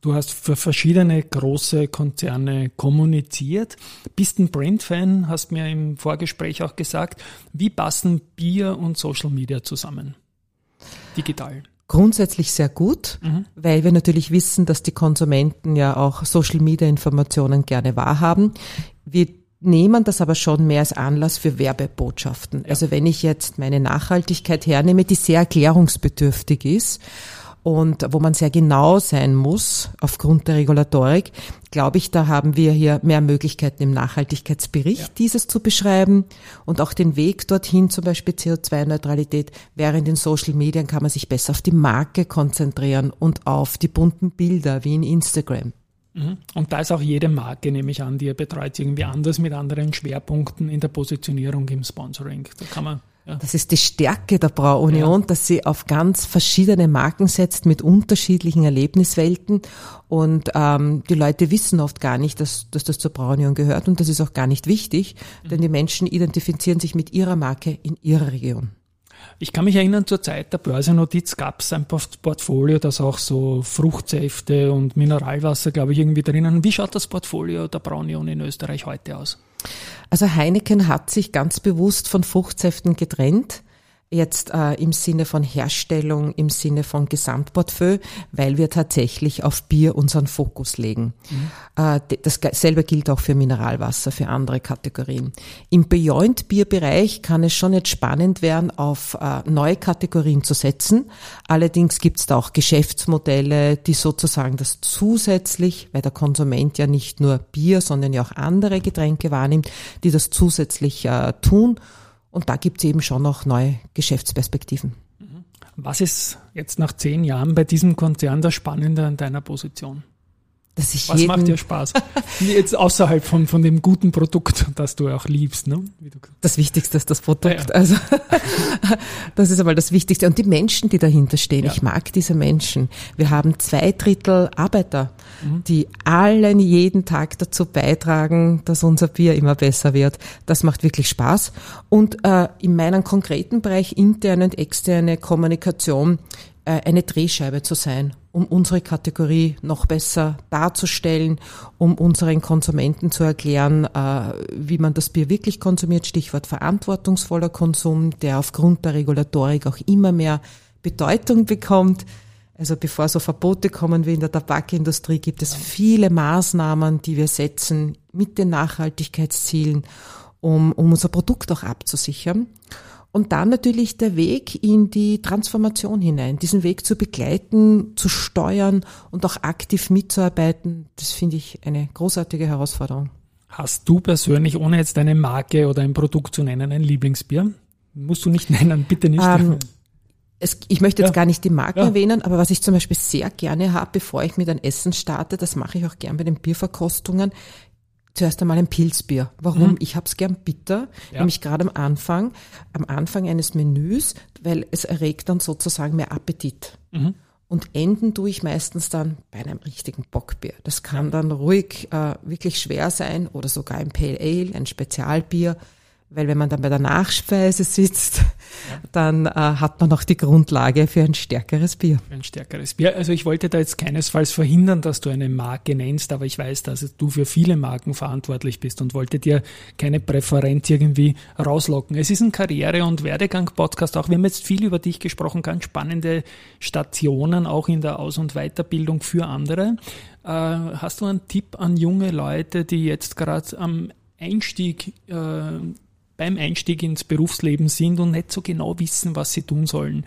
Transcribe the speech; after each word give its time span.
Du 0.00 0.12
hast 0.12 0.32
für 0.32 0.54
verschiedene 0.54 1.22
große 1.22 1.88
Konzerne 1.88 2.68
kommuniziert, 2.68 3.76
bist 4.14 4.38
ein 4.38 4.50
Brand-Fan, 4.50 5.28
hast 5.28 5.50
mir 5.50 5.66
im 5.66 5.96
Vorgespräch 5.96 6.62
auch 6.62 6.76
gesagt. 6.76 7.22
Wie 7.54 7.70
passen 7.70 8.20
Bier 8.36 8.76
und 8.78 8.98
Social 8.98 9.30
Media 9.30 9.62
zusammen? 9.62 10.14
Digital. 11.16 11.62
Grundsätzlich 11.88 12.52
sehr 12.52 12.68
gut, 12.68 13.18
mhm. 13.22 13.46
weil 13.54 13.82
wir 13.82 13.92
natürlich 13.92 14.30
wissen, 14.30 14.66
dass 14.66 14.82
die 14.82 14.92
Konsumenten 14.92 15.74
ja 15.74 15.96
auch 15.96 16.26
Social 16.26 16.60
Media 16.60 16.86
Informationen 16.86 17.64
gerne 17.64 17.96
wahrhaben. 17.96 18.52
Wir 19.06 19.28
nehmen 19.64 20.04
das 20.04 20.20
aber 20.20 20.34
schon 20.34 20.66
mehr 20.66 20.80
als 20.80 20.92
Anlass 20.92 21.38
für 21.38 21.58
Werbebotschaften. 21.58 22.62
Ja. 22.64 22.70
Also 22.70 22.90
wenn 22.90 23.06
ich 23.06 23.22
jetzt 23.22 23.58
meine 23.58 23.80
Nachhaltigkeit 23.80 24.66
hernehme, 24.66 25.04
die 25.04 25.14
sehr 25.14 25.40
erklärungsbedürftig 25.40 26.64
ist 26.64 27.00
und 27.62 28.06
wo 28.10 28.20
man 28.20 28.34
sehr 28.34 28.50
genau 28.50 28.98
sein 28.98 29.34
muss 29.34 29.90
aufgrund 30.00 30.48
der 30.48 30.56
Regulatorik, 30.56 31.32
glaube 31.70 31.98
ich, 31.98 32.10
da 32.10 32.26
haben 32.26 32.56
wir 32.56 32.72
hier 32.72 33.00
mehr 33.02 33.20
Möglichkeiten 33.20 33.82
im 33.82 33.90
Nachhaltigkeitsbericht, 33.92 35.00
ja. 35.00 35.14
dieses 35.18 35.46
zu 35.46 35.60
beschreiben 35.60 36.24
und 36.66 36.80
auch 36.80 36.92
den 36.92 37.16
Weg 37.16 37.48
dorthin, 37.48 37.90
zum 37.90 38.04
Beispiel 38.04 38.34
CO2-Neutralität, 38.34 39.50
während 39.74 40.06
in 40.06 40.16
Social 40.16 40.54
Medien 40.54 40.86
kann 40.86 41.02
man 41.02 41.10
sich 41.10 41.28
besser 41.28 41.50
auf 41.52 41.62
die 41.62 41.72
Marke 41.72 42.26
konzentrieren 42.26 43.10
und 43.10 43.46
auf 43.46 43.78
die 43.78 43.88
bunten 43.88 44.30
Bilder 44.30 44.84
wie 44.84 44.94
in 44.94 45.02
Instagram. 45.02 45.72
Mhm. 46.14 46.38
Und 46.54 46.72
da 46.72 46.80
ist 46.80 46.92
auch 46.92 47.00
jede 47.00 47.28
Marke, 47.28 47.70
nehme 47.70 47.90
ich 47.90 48.02
an, 48.02 48.18
die 48.18 48.26
ihr 48.26 48.34
betreut, 48.34 48.78
irgendwie 48.78 49.04
anders 49.04 49.38
mit 49.38 49.52
anderen 49.52 49.92
Schwerpunkten 49.92 50.68
in 50.68 50.80
der 50.80 50.88
Positionierung 50.88 51.68
im 51.68 51.84
Sponsoring. 51.84 52.48
Da 52.58 52.64
kann 52.66 52.84
man 52.84 53.00
ja. 53.26 53.36
Das 53.36 53.54
ist 53.54 53.70
die 53.70 53.78
Stärke 53.78 54.38
der 54.38 54.50
Brauunion, 54.50 55.22
ja. 55.22 55.26
dass 55.26 55.46
sie 55.46 55.64
auf 55.64 55.86
ganz 55.86 56.26
verschiedene 56.26 56.88
Marken 56.88 57.26
setzt 57.26 57.64
mit 57.64 57.80
unterschiedlichen 57.80 58.64
Erlebniswelten. 58.64 59.62
Und 60.08 60.50
ähm, 60.54 61.02
die 61.08 61.14
Leute 61.14 61.50
wissen 61.50 61.80
oft 61.80 62.00
gar 62.00 62.18
nicht, 62.18 62.40
dass, 62.40 62.68
dass 62.70 62.84
das 62.84 62.98
zur 62.98 63.12
Brauunion 63.12 63.54
gehört. 63.54 63.88
Und 63.88 63.98
das 64.00 64.10
ist 64.10 64.20
auch 64.20 64.34
gar 64.34 64.46
nicht 64.46 64.66
wichtig, 64.66 65.16
mhm. 65.42 65.48
denn 65.48 65.60
die 65.62 65.70
Menschen 65.70 66.06
identifizieren 66.06 66.80
sich 66.80 66.94
mit 66.94 67.14
ihrer 67.14 67.36
Marke 67.36 67.78
in 67.82 67.96
ihrer 68.02 68.30
Region. 68.30 68.72
Ich 69.38 69.52
kann 69.52 69.64
mich 69.64 69.76
erinnern, 69.76 70.06
zur 70.06 70.22
Zeit 70.22 70.52
der 70.52 70.58
Börsennotiz 70.58 71.36
gab 71.36 71.60
es 71.60 71.72
ein 71.72 71.86
Portfolio, 71.86 72.78
das 72.78 73.00
auch 73.00 73.18
so 73.18 73.62
Fruchtsäfte 73.62 74.72
und 74.72 74.96
Mineralwasser, 74.96 75.72
glaube 75.72 75.92
ich, 75.92 75.98
irgendwie 75.98 76.22
drinnen. 76.22 76.64
Wie 76.64 76.72
schaut 76.72 76.94
das 76.94 77.06
Portfolio 77.06 77.68
der 77.68 77.78
Braunion 77.80 78.28
in 78.28 78.40
Österreich 78.40 78.86
heute 78.86 79.16
aus? 79.16 79.38
Also 80.10 80.34
Heineken 80.34 80.88
hat 80.88 81.10
sich 81.10 81.32
ganz 81.32 81.60
bewusst 81.60 82.08
von 82.08 82.22
Fruchtsäften 82.22 82.96
getrennt 82.96 83.62
jetzt 84.14 84.52
äh, 84.54 84.74
im 84.74 84.92
Sinne 84.92 85.24
von 85.24 85.42
Herstellung, 85.42 86.32
im 86.34 86.48
Sinne 86.48 86.84
von 86.84 87.06
Gesamtportfolio, 87.06 87.98
weil 88.32 88.56
wir 88.56 88.70
tatsächlich 88.70 89.44
auf 89.44 89.64
Bier 89.64 89.96
unseren 89.96 90.26
Fokus 90.26 90.78
legen. 90.78 91.12
Mhm. 91.30 91.50
Äh, 91.84 92.00
dasselbe 92.40 92.84
gilt 92.84 93.10
auch 93.10 93.20
für 93.20 93.34
Mineralwasser, 93.34 94.12
für 94.12 94.28
andere 94.28 94.60
Kategorien. 94.60 95.32
Im 95.70 95.88
Beyond 95.88 96.48
Bier 96.48 96.64
Bereich 96.64 97.22
kann 97.22 97.42
es 97.42 97.52
schon 97.52 97.72
jetzt 97.72 97.88
spannend 97.88 98.42
werden, 98.42 98.70
auf 98.70 99.18
äh, 99.20 99.48
neue 99.48 99.76
Kategorien 99.76 100.44
zu 100.44 100.54
setzen. 100.54 101.10
Allerdings 101.48 101.98
gibt 101.98 102.20
es 102.20 102.26
da 102.26 102.36
auch 102.36 102.52
Geschäftsmodelle, 102.52 103.76
die 103.76 103.94
sozusagen 103.94 104.56
das 104.56 104.78
zusätzlich, 104.80 105.88
weil 105.92 106.02
der 106.02 106.12
Konsument 106.12 106.78
ja 106.78 106.86
nicht 106.86 107.20
nur 107.20 107.38
Bier, 107.38 107.80
sondern 107.80 108.12
ja 108.12 108.22
auch 108.22 108.32
andere 108.32 108.80
Getränke 108.80 109.30
wahrnimmt, 109.30 109.70
die 110.04 110.10
das 110.10 110.30
zusätzlich 110.30 111.04
äh, 111.06 111.32
tun 111.40 111.80
und 112.34 112.48
da 112.48 112.56
gibt 112.56 112.78
es 112.78 112.84
eben 112.84 113.00
schon 113.00 113.22
noch 113.22 113.46
neue 113.46 113.76
Geschäftsperspektiven. 113.94 114.92
Was 115.76 116.00
ist 116.00 116.38
jetzt 116.52 116.80
nach 116.80 116.92
zehn 116.92 117.22
Jahren 117.22 117.54
bei 117.54 117.62
diesem 117.62 117.94
Konzern 117.94 118.42
das 118.42 118.54
Spannende 118.54 119.06
an 119.06 119.16
deiner 119.16 119.40
Position? 119.40 120.02
Dass 120.74 120.92
ich 120.94 121.08
Was 121.08 121.24
macht 121.26 121.46
dir 121.46 121.56
Spaß? 121.56 121.92
Jetzt 122.40 122.76
außerhalb 122.76 123.24
von, 123.24 123.46
von 123.46 123.62
dem 123.62 123.80
guten 123.80 124.10
Produkt, 124.10 124.66
das 124.74 124.96
du 124.96 125.08
auch 125.08 125.26
liebst, 125.26 125.68
ne? 125.68 125.84
Das 126.40 126.58
Wichtigste 126.58 126.96
ist 126.96 127.10
das 127.10 127.20
Produkt. 127.20 127.54
Ja, 127.54 127.60
ja. 127.60 127.66
Also, 127.74 127.94
das 129.36 129.50
ist 129.50 129.60
einmal 129.60 129.76
das 129.76 129.92
Wichtigste. 129.92 130.26
Und 130.26 130.36
die 130.36 130.42
Menschen, 130.42 130.88
die 130.88 130.98
dahinter 130.98 131.36
stehen. 131.36 131.64
Ja. 131.64 131.72
Ich 131.72 131.82
mag 131.82 132.12
diese 132.12 132.34
Menschen. 132.34 132.88
Wir 133.16 133.30
haben 133.30 133.58
zwei 133.60 133.92
Drittel 133.92 134.50
Arbeiter, 134.56 135.12
mhm. 135.44 135.62
die 135.64 135.86
allen 136.02 136.58
jeden 136.58 137.04
Tag 137.04 137.38
dazu 137.38 137.66
beitragen, 137.66 138.62
dass 138.64 138.82
unser 138.82 139.06
Bier 139.06 139.36
immer 139.36 139.54
besser 139.54 139.94
wird. 139.94 140.18
Das 140.44 140.64
macht 140.64 140.82
wirklich 140.82 141.08
Spaß. 141.08 141.52
Und 141.88 142.24
äh, 142.24 142.48
in 142.58 142.74
meinem 142.74 143.04
konkreten 143.04 143.62
Bereich 143.62 143.92
interne 143.96 144.44
und 144.44 144.58
externe 144.58 145.18
Kommunikation 145.18 146.18
eine 146.70 147.02
Drehscheibe 147.02 147.62
zu 147.62 147.74
sein, 147.74 148.14
um 148.32 148.46
unsere 148.46 148.80
Kategorie 148.80 149.56
noch 149.62 149.86
besser 149.86 150.38
darzustellen, 150.50 151.38
um 151.78 151.94
unseren 151.94 152.40
Konsumenten 152.40 153.10
zu 153.10 153.22
erklären, 153.24 153.84
äh, 153.84 154.32
wie 154.52 154.78
man 154.78 154.94
das 154.94 155.10
Bier 155.10 155.28
wirklich 155.28 155.60
konsumiert. 155.60 156.06
Stichwort 156.06 156.46
verantwortungsvoller 156.46 157.50
Konsum, 157.50 158.10
der 158.20 158.38
aufgrund 158.38 158.84
der 158.84 158.94
Regulatorik 158.94 159.66
auch 159.66 159.78
immer 159.86 160.12
mehr 160.12 160.40
Bedeutung 160.82 161.44
bekommt. 161.44 162.06
Also 162.56 162.76
bevor 162.76 163.08
so 163.08 163.18
Verbote 163.18 163.68
kommen 163.68 164.06
wie 164.06 164.14
in 164.14 164.20
der 164.20 164.30
Tabakindustrie, 164.32 165.18
gibt 165.18 165.42
es 165.42 165.54
viele 165.54 166.08
Maßnahmen, 166.08 167.02
die 167.02 167.16
wir 167.16 167.28
setzen 167.28 167.98
mit 168.12 168.38
den 168.38 168.50
Nachhaltigkeitszielen, 168.50 169.84
um, 170.40 170.72
um 170.72 170.92
unser 170.92 171.08
Produkt 171.08 171.50
auch 171.50 171.64
abzusichern. 171.64 172.46
Und 173.14 173.30
dann 173.30 173.48
natürlich 173.48 173.96
der 173.96 174.16
Weg 174.16 174.60
in 174.64 174.90
die 174.90 175.22
Transformation 175.22 176.00
hinein, 176.00 176.36
diesen 176.36 176.64
Weg 176.64 176.84
zu 176.84 176.96
begleiten, 176.96 177.92
zu 177.94 178.08
steuern 178.08 178.84
und 179.12 179.24
auch 179.24 179.36
aktiv 179.42 179.88
mitzuarbeiten, 179.88 180.86
das 180.96 181.12
finde 181.12 181.36
ich 181.36 181.60
eine 181.64 181.88
großartige 181.94 182.48
Herausforderung. 182.48 183.10
Hast 183.46 183.88
du 183.88 184.00
persönlich, 184.00 184.56
ohne 184.56 184.78
jetzt 184.78 184.98
eine 184.98 185.14
Marke 185.14 185.68
oder 185.68 185.82
ein 185.82 185.94
Produkt 185.94 186.34
zu 186.34 186.42
nennen, 186.42 186.72
ein 186.72 186.82
Lieblingsbier? 186.82 187.52
Musst 187.94 188.24
du 188.24 188.30
nicht 188.30 188.50
nennen, 188.50 188.84
bitte 188.88 189.08
nicht. 189.08 189.22
Ähm, 189.22 189.60
es, 190.40 190.58
ich 190.66 190.80
möchte 190.80 191.02
jetzt 191.02 191.10
ja. 191.10 191.14
gar 191.14 191.24
nicht 191.24 191.44
die 191.44 191.50
Marken 191.50 191.78
ja. 191.78 191.84
erwähnen, 191.86 192.20
aber 192.20 192.36
was 192.36 192.50
ich 192.50 192.62
zum 192.62 192.74
Beispiel 192.74 192.96
sehr 192.96 193.30
gerne 193.30 193.74
habe, 193.74 193.90
bevor 193.92 194.24
ich 194.24 194.36
mit 194.36 194.48
einem 194.48 194.58
Essen 194.60 194.92
starte, 194.92 195.36
das 195.36 195.54
mache 195.54 195.78
ich 195.78 195.86
auch 195.86 196.00
gern 196.00 196.16
bei 196.16 196.24
den 196.24 196.34
Bierverkostungen, 196.34 197.30
zuerst 198.14 198.40
einmal 198.40 198.58
ein 198.58 198.68
Pilzbier. 198.68 199.30
Warum? 199.40 199.72
Mhm. 199.72 199.76
Ich 199.80 199.96
habe 199.96 200.06
es 200.06 200.16
gern 200.16 200.36
bitter, 200.36 200.88
ja. 201.10 201.18
nämlich 201.18 201.40
gerade 201.40 201.64
am 201.64 201.70
Anfang, 201.74 202.32
am 202.72 202.84
Anfang 202.86 203.28
eines 203.28 203.54
Menüs, 203.54 204.14
weil 204.42 204.66
es 204.70 204.84
erregt 204.84 205.28
dann 205.28 205.40
sozusagen 205.40 205.96
mehr 205.96 206.12
Appetit. 206.12 206.78
Mhm. 206.92 207.14
Und 207.48 207.68
enden 207.74 208.14
tue 208.14 208.30
ich 208.30 208.42
meistens 208.42 208.88
dann 208.88 209.18
bei 209.30 209.38
einem 209.38 209.58
richtigen 209.58 210.04
Bockbier. 210.10 210.54
Das 210.64 210.82
kann 210.82 211.10
dann 211.10 211.30
ruhig 211.30 211.88
äh, 211.92 212.14
wirklich 212.22 212.58
schwer 212.58 212.90
sein 212.90 213.28
oder 213.28 213.48
sogar 213.48 213.78
ein 213.78 213.90
Pale 213.90 214.18
Ale, 214.18 214.54
ein 214.54 214.66
Spezialbier, 214.66 215.56
weil 216.14 216.28
wenn 216.28 216.38
man 216.38 216.48
dann 216.48 216.62
bei 216.62 216.68
der 216.68 216.78
Nachspeise 216.78 217.64
sitzt, 217.64 218.22
dann 218.92 219.26
äh, 219.26 219.30
hat 219.30 219.80
man 219.80 219.92
auch 219.92 220.04
die 220.04 220.16
Grundlage 220.16 220.86
für 220.86 221.02
ein 221.02 221.14
stärkeres 221.14 221.76
Bier. 221.76 221.98
Für 222.08 222.14
ein 222.14 222.22
stärkeres 222.22 222.74
Bier. 222.74 222.96
Also 222.96 223.12
ich 223.12 223.24
wollte 223.24 223.48
da 223.48 223.58
jetzt 223.58 223.78
keinesfalls 223.78 224.32
verhindern, 224.32 224.80
dass 224.80 225.00
du 225.00 225.10
eine 225.10 225.28
Marke 225.28 225.74
nennst, 225.74 226.12
aber 226.12 226.24
ich 226.24 226.38
weiß, 226.38 226.62
dass 226.62 226.96
du 226.96 227.10
für 227.10 227.26
viele 227.26 227.56
Marken 227.56 227.94
verantwortlich 227.94 228.60
bist 228.60 228.80
und 228.80 228.94
wollte 228.94 229.18
dir 229.18 229.42
keine 229.78 230.00
Präferenz 230.00 230.70
irgendwie 230.70 231.16
rauslocken. 231.38 231.96
Es 231.96 232.10
ist 232.10 232.20
ein 232.20 232.32
Karriere- 232.32 232.84
und 232.84 233.02
Werdegang-Podcast 233.02 233.96
auch. 233.96 234.08
Wir 234.08 234.16
haben 234.16 234.24
jetzt 234.24 234.44
viel 234.44 234.64
über 234.64 234.78
dich 234.78 235.00
gesprochen, 235.00 235.42
ganz 235.42 235.64
spannende 235.64 236.22
Stationen 236.60 237.46
auch 237.46 237.68
in 237.68 237.80
der 237.80 237.98
Aus- 237.98 238.18
und 238.18 238.34
Weiterbildung 238.34 239.00
für 239.00 239.26
andere. 239.26 239.76
Äh, 240.24 240.28
hast 240.28 241.00
du 241.00 241.06
einen 241.06 241.26
Tipp 241.28 241.58
an 241.58 241.76
junge 241.76 242.10
Leute, 242.10 242.64
die 242.64 242.84
jetzt 242.84 243.16
gerade 243.16 243.58
am 243.58 243.90
Einstieg 244.18 244.94
äh, 245.08 245.14
beim 246.16 246.38
Einstieg 246.38 246.82
ins 246.82 247.04
Berufsleben 247.04 247.68
sind 247.68 248.00
und 248.00 248.12
nicht 248.12 248.32
so 248.32 248.42
genau 248.42 248.78
wissen, 248.78 249.16
was 249.16 249.32
sie 249.32 249.42
tun 249.42 249.66
sollen. 249.66 250.04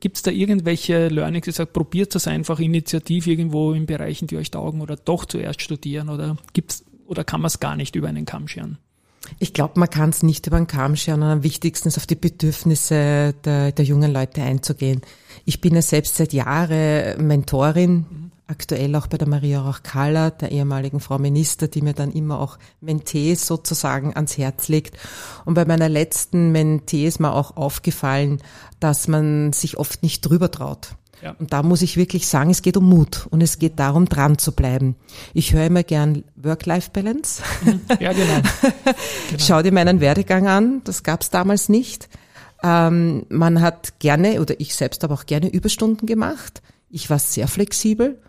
Gibt 0.00 0.16
es 0.16 0.22
da 0.22 0.30
irgendwelche 0.30 1.08
Learnings, 1.08 1.44
die 1.44 1.52
sagt, 1.52 1.72
probiert 1.72 2.14
das 2.14 2.26
einfach 2.26 2.58
initiativ 2.58 3.26
irgendwo 3.26 3.72
in 3.72 3.86
Bereichen, 3.86 4.26
die 4.26 4.36
euch 4.36 4.50
taugen 4.50 4.80
oder 4.80 4.96
doch 4.96 5.24
zuerst 5.24 5.62
studieren 5.62 6.08
oder 6.08 6.36
gibt's 6.52 6.84
oder 7.06 7.24
kann 7.24 7.40
man 7.40 7.48
es 7.48 7.60
gar 7.60 7.76
nicht 7.76 7.94
über 7.94 8.08
einen 8.08 8.24
Kamm 8.24 8.48
scheren? 8.48 8.78
Ich 9.38 9.52
glaube, 9.52 9.78
man 9.78 9.90
kann 9.90 10.10
es 10.10 10.22
nicht 10.22 10.46
über 10.46 10.56
den 10.56 10.66
Kamm 10.66 10.96
scheren, 10.96 11.22
am 11.22 11.42
wichtigsten 11.44 11.88
ist 11.88 11.98
auf 11.98 12.06
die 12.06 12.16
Bedürfnisse 12.16 13.34
der, 13.44 13.70
der 13.70 13.84
jungen 13.84 14.12
Leute 14.12 14.42
einzugehen. 14.42 15.02
Ich 15.44 15.60
bin 15.60 15.74
ja 15.74 15.82
selbst 15.82 16.16
seit 16.16 16.32
Jahren 16.32 17.24
Mentorin 17.24 18.06
mhm 18.10 18.31
aktuell 18.52 18.94
auch 18.94 19.06
bei 19.06 19.16
der 19.16 19.28
Maria 19.28 19.62
Rauch-Kaller, 19.62 20.30
der 20.30 20.52
ehemaligen 20.52 21.00
Frau 21.00 21.18
Minister, 21.18 21.68
die 21.68 21.80
mir 21.80 21.94
dann 21.94 22.12
immer 22.12 22.38
auch 22.38 22.58
Mentees 22.80 23.46
sozusagen 23.46 24.14
ans 24.14 24.36
Herz 24.36 24.68
legt. 24.68 24.96
Und 25.46 25.54
bei 25.54 25.64
meiner 25.64 25.88
letzten 25.88 26.52
Mentee 26.52 27.06
ist 27.06 27.18
mir 27.18 27.32
auch 27.32 27.56
aufgefallen, 27.56 28.42
dass 28.78 29.08
man 29.08 29.52
sich 29.54 29.78
oft 29.78 30.02
nicht 30.02 30.20
drüber 30.20 30.50
traut. 30.50 30.96
Ja. 31.22 31.34
Und 31.38 31.52
da 31.52 31.62
muss 31.62 31.82
ich 31.82 31.96
wirklich 31.96 32.26
sagen, 32.26 32.50
es 32.50 32.62
geht 32.62 32.76
um 32.76 32.88
Mut 32.88 33.26
und 33.30 33.40
es 33.40 33.58
geht 33.58 33.78
darum, 33.78 34.06
dran 34.06 34.38
zu 34.38 34.52
bleiben. 34.52 34.96
Ich 35.32 35.54
höre 35.54 35.66
immer 35.66 35.82
gern 35.82 36.24
Work-Life-Balance. 36.36 37.42
Ja, 38.00 38.12
genau. 38.12 38.26
genau. 38.34 39.38
Schau 39.38 39.62
dir 39.62 39.72
meinen 39.72 40.00
Werdegang 40.00 40.46
an, 40.46 40.82
das 40.84 41.04
gab 41.04 41.22
es 41.22 41.30
damals 41.30 41.68
nicht. 41.68 42.08
Ähm, 42.62 43.24
man 43.30 43.62
hat 43.62 43.98
gerne, 43.98 44.40
oder 44.40 44.60
ich 44.60 44.74
selbst 44.74 45.02
habe 45.04 45.14
auch 45.14 45.24
gerne 45.24 45.48
Überstunden 45.48 46.06
gemacht. 46.06 46.60
Ich 46.90 47.08
war 47.08 47.18
sehr 47.18 47.48
flexibel 47.48 48.20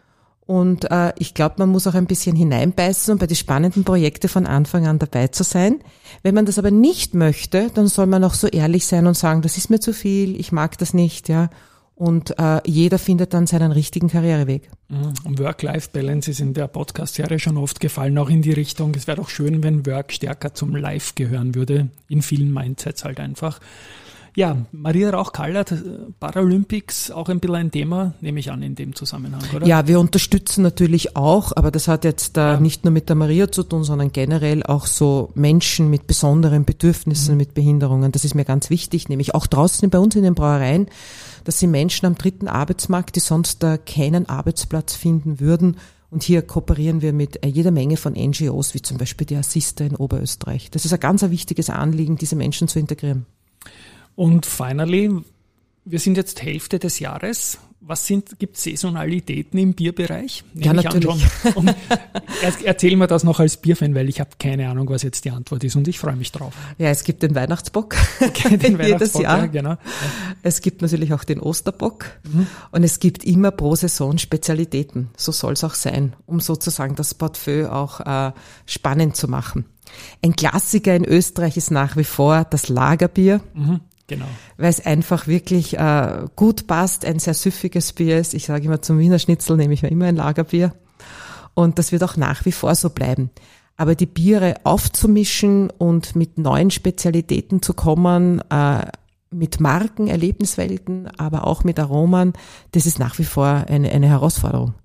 und 0.45 0.91
äh, 0.91 1.13
ich 1.19 1.34
glaube, 1.34 1.56
man 1.60 1.69
muss 1.69 1.88
auch 1.88 1.93
ein 1.93 2.06
bisschen 2.06 2.36
hineinbeißen, 2.36 3.13
um 3.13 3.17
bei 3.17 3.27
den 3.27 3.36
spannenden 3.36 3.86
Projekten 3.86 4.27
von 4.27 4.45
Anfang 4.45 4.86
an 4.88 4.99
dabei 4.99 5.27
zu 5.27 5.43
sein. 5.43 5.79
Wenn 6.21 6.36
man 6.36 6.45
das 6.45 6.60
aber 6.60 6.71
nicht 6.71 7.13
möchte, 7.13 7.69
dann 7.73 7.88
soll 7.88 8.08
man 8.08 8.23
auch 8.23 8.34
so 8.34 8.47
ehrlich 8.47 8.86
sein 8.86 9.08
und 9.08 9.15
sagen, 9.15 9.41
das 9.41 9.58
ist 9.58 9.69
mir 9.69 9.79
zu 9.79 9.93
viel, 9.93 10.39
ich 10.39 10.51
mag 10.51 10.77
das 10.77 10.93
nicht, 10.93 11.29
ja. 11.29 11.49
Und 11.95 12.38
äh, 12.39 12.60
jeder 12.65 12.97
findet 12.97 13.34
dann 13.34 13.45
seinen 13.45 13.71
richtigen 13.71 14.10
Karriereweg. 14.10 14.69
Mhm. 14.89 15.39
Work-Life-Balance 15.39 16.32
ist 16.32 16.39
in 16.41 16.53
der 16.53 16.67
Podcast-Serie 16.67 17.39
schon 17.39 17.56
oft 17.56 17.79
gefallen, 17.79 18.17
auch 18.17 18.29
in 18.29 18.41
die 18.41 18.51
Richtung. 18.51 18.93
Es 18.95 19.06
wäre 19.06 19.17
doch 19.17 19.29
schön, 19.29 19.63
wenn 19.63 19.86
Work 19.86 20.12
stärker 20.12 20.53
zum 20.56 20.75
Life 20.75 21.13
gehören 21.15 21.56
würde. 21.56 21.89
In 22.10 22.23
vielen 22.23 22.51
Mindsets 22.51 23.06
halt 23.06 23.19
einfach. 23.19 23.60
Ja, 24.35 24.57
Maria 24.71 25.11
Rauch-Kallert, 25.11 25.75
Paralympics, 26.19 27.11
auch 27.11 27.29
ein 27.29 27.39
bisschen 27.39 27.55
ein 27.55 27.71
Thema, 27.71 28.15
nehme 28.19 28.39
ich 28.39 28.51
an, 28.51 28.63
in 28.63 28.73
dem 28.73 28.95
Zusammenhang, 28.95 29.41
oder? 29.55 29.67
Ja, 29.67 29.87
wir 29.87 29.99
unterstützen 29.99 30.63
natürlich 30.63 31.15
auch, 31.15 31.51
aber 31.55 31.69
das 31.69 31.87
hat 31.87 32.03
jetzt 32.03 32.37
äh, 32.37 32.41
ja. 32.41 32.59
nicht 32.59 32.83
nur 32.83 32.91
mit 32.91 33.09
der 33.09 33.15
Maria 33.15 33.51
zu 33.51 33.61
tun, 33.61 33.83
sondern 33.83 34.11
generell 34.11 34.63
auch 34.63 34.87
so 34.87 35.29
Menschen 35.35 35.89
mit 35.91 36.07
besonderen 36.07 36.65
Bedürfnissen, 36.65 37.33
mhm. 37.33 37.37
mit 37.37 37.53
Behinderungen. 37.53 38.11
Das 38.11 38.25
ist 38.25 38.33
mir 38.33 38.45
ganz 38.45 38.71
wichtig, 38.71 39.07
nämlich 39.07 39.35
auch 39.35 39.45
draußen 39.45 39.87
bei 39.91 39.99
uns 39.99 40.15
in 40.15 40.23
den 40.23 40.33
Brauereien, 40.33 40.87
dass 41.43 41.59
sie 41.59 41.67
Menschen 41.67 42.07
am 42.07 42.15
dritten 42.15 42.47
Arbeitsmarkt, 42.47 43.15
die 43.15 43.19
sonst 43.19 43.61
da 43.61 43.77
keinen 43.77 44.27
Arbeitsplatz 44.27 44.95
finden 44.95 45.39
würden, 45.39 45.77
und 46.09 46.21
hier 46.21 46.43
kooperieren 46.43 47.01
wir 47.01 47.11
mit 47.11 47.43
äh, 47.43 47.47
jeder 47.47 47.71
Menge 47.71 47.97
von 47.97 48.13
NGOs, 48.13 48.75
wie 48.75 48.83
zum 48.83 48.99
Beispiel 48.99 49.25
die 49.25 49.35
Assista 49.35 49.83
in 49.83 49.95
Oberösterreich. 49.95 50.69
Das 50.69 50.85
ist 50.85 50.93
ein 50.93 50.99
ganz 50.99 51.23
ein 51.23 51.31
wichtiges 51.31 51.71
Anliegen, 51.71 52.17
diese 52.17 52.35
Menschen 52.35 52.67
zu 52.67 52.77
integrieren. 52.77 53.25
Und 54.15 54.45
finally, 54.45 55.12
wir 55.86 55.99
sind 55.99 56.17
jetzt 56.17 56.41
Hälfte 56.41 56.80
des 56.80 56.99
Jahres. 56.99 57.60
Was 57.86 58.08
sind, 58.08 58.39
gibt 58.39 58.56
Saisonalitäten 58.56 59.60
im 59.60 59.73
Bierbereich? 59.73 60.45
Nehme 60.54 60.67
ja, 60.67 60.73
natürlich. 60.73 61.26
Erzähl 62.63 62.95
mir 62.95 63.08
das 63.08 63.26
noch 63.26 63.41
als 63.41 63.58
Bierfan, 63.58 63.93
weil 63.93 64.08
ich 64.08 64.21
habe 64.21 64.30
keine 64.39 64.69
Ahnung, 64.69 64.88
was 64.89 65.04
jetzt 65.04 65.26
die 65.26 65.32
Antwort 65.32 65.65
ist 65.65 65.76
und 65.76 65.86
ich 65.89 65.99
freue 65.99 66.15
mich 66.15 66.32
drauf. 66.32 66.54
Ja, 66.78 66.88
es 66.88 67.04
gibt 67.04 67.23
den 67.23 67.36
Weihnachtsbock 67.36 67.97
okay, 68.21 68.58
den 68.58 68.80
jedes 68.86 69.15
Jahr. 69.15 69.39
Ja, 69.39 69.45
genau. 69.47 69.76
Es 70.43 70.62
gibt 70.62 70.82
natürlich 70.82 71.13
auch 71.13 71.26
den 71.26 71.41
Osterbock 71.41 72.06
mhm. 72.23 72.47
und 72.71 72.84
es 72.84 72.99
gibt 72.99 73.26
immer 73.26 73.52
pro 73.52 73.76
Saison 73.76 74.17
Spezialitäten. 74.17 75.10
So 75.17 75.34
soll 75.34 75.54
es 75.54 75.65
auch 75.65 75.73
sein, 75.73 76.15
um 76.26 76.39
sozusagen 76.39 76.95
das 76.95 77.13
Portfolio 77.13 77.69
auch 77.69 77.99
äh, 77.99 78.32
spannend 78.65 79.17
zu 79.17 79.28
machen. 79.28 79.65
Ein 80.23 80.38
Klassiker 80.38 80.95
in 80.95 81.04
Österreich 81.04 81.58
ist 81.58 81.69
nach 81.69 81.97
wie 81.97 82.06
vor 82.06 82.45
das 82.45 82.69
Lagerbier. 82.69 83.41
Mhm. 83.54 83.82
Genau. 84.07 84.25
Weil 84.57 84.69
es 84.69 84.85
einfach 84.85 85.27
wirklich 85.27 85.77
äh, 85.77 86.25
gut 86.35 86.67
passt, 86.67 87.05
ein 87.05 87.19
sehr 87.19 87.33
süffiges 87.33 87.93
Bier 87.93 88.19
ist. 88.19 88.33
Ich 88.33 88.45
sage 88.45 88.65
immer, 88.65 88.81
zum 88.81 88.99
Wiener 88.99 89.19
Schnitzel 89.19 89.57
nehme 89.57 89.73
ich 89.73 89.81
mir 89.81 89.89
immer 89.89 90.05
ein 90.05 90.15
Lagerbier. 90.15 90.73
Und 91.53 91.79
das 91.79 91.91
wird 91.91 92.03
auch 92.03 92.17
nach 92.17 92.45
wie 92.45 92.51
vor 92.51 92.75
so 92.75 92.89
bleiben. 92.89 93.29
Aber 93.77 93.95
die 93.95 94.05
Biere 94.05 94.55
aufzumischen 94.63 95.69
und 95.69 96.15
mit 96.15 96.37
neuen 96.37 96.69
Spezialitäten 96.69 97.61
zu 97.61 97.73
kommen, 97.73 98.41
äh, 98.49 98.85
mit 99.31 99.59
Marken, 99.59 100.07
Erlebniswelten, 100.07 101.07
aber 101.17 101.47
auch 101.47 101.63
mit 101.63 101.79
Aromen, 101.79 102.33
das 102.71 102.85
ist 102.85 102.99
nach 102.99 103.17
wie 103.17 103.23
vor 103.23 103.65
eine, 103.67 103.89
eine 103.91 104.07
Herausforderung. 104.07 104.75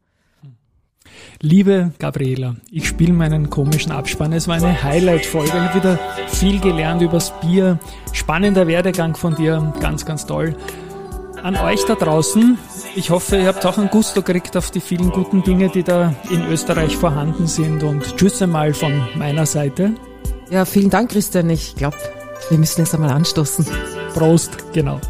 Liebe 1.41 1.93
Gabriela, 1.99 2.57
ich 2.71 2.89
spiele 2.89 3.13
meinen 3.13 3.51
komischen 3.51 3.93
Abspann. 3.93 4.33
Es 4.33 4.49
war 4.49 4.57
eine 4.57 4.83
Highlight-Folge. 4.83 5.49
Ich 5.49 5.55
habe 5.55 5.75
wieder 5.79 5.99
viel 6.29 6.61
gelernt 6.61 7.03
übers 7.03 7.33
Bier. 7.41 7.79
Spannender 8.13 8.67
Werdegang 8.67 9.15
von 9.15 9.35
dir. 9.35 9.73
Ganz, 9.81 10.05
ganz 10.05 10.27
toll. 10.27 10.57
An 11.43 11.57
euch 11.57 11.85
da 11.85 11.95
draußen. 11.95 12.59
Ich 12.97 13.11
hoffe, 13.11 13.37
ihr 13.37 13.47
habt 13.47 13.65
auch 13.65 13.79
ein 13.79 13.89
Gusto 13.89 14.23
gekriegt 14.23 14.57
auf 14.57 14.71
die 14.71 14.81
vielen 14.81 15.11
guten 15.11 15.45
Dinge, 15.45 15.69
die 15.69 15.85
da 15.85 16.15
in 16.31 16.45
Österreich 16.47 16.97
vorhanden 16.97 17.47
sind. 17.47 17.83
Und 17.85 18.17
tschüss 18.17 18.43
einmal 18.43 18.75
von 18.75 19.07
meiner 19.15 19.47
Seite. 19.47 19.95
Ja, 20.51 20.65
vielen 20.65 20.91
Dank, 20.91 21.11
Christian. 21.13 21.49
Ich 21.51 21.77
glaube, 21.77 21.97
wir 22.49 22.59
müssen 22.59 22.81
jetzt 22.81 22.95
einmal 22.95 23.11
anstoßen. 23.11 23.67
Prost, 24.15 24.73
genau. 24.73 25.01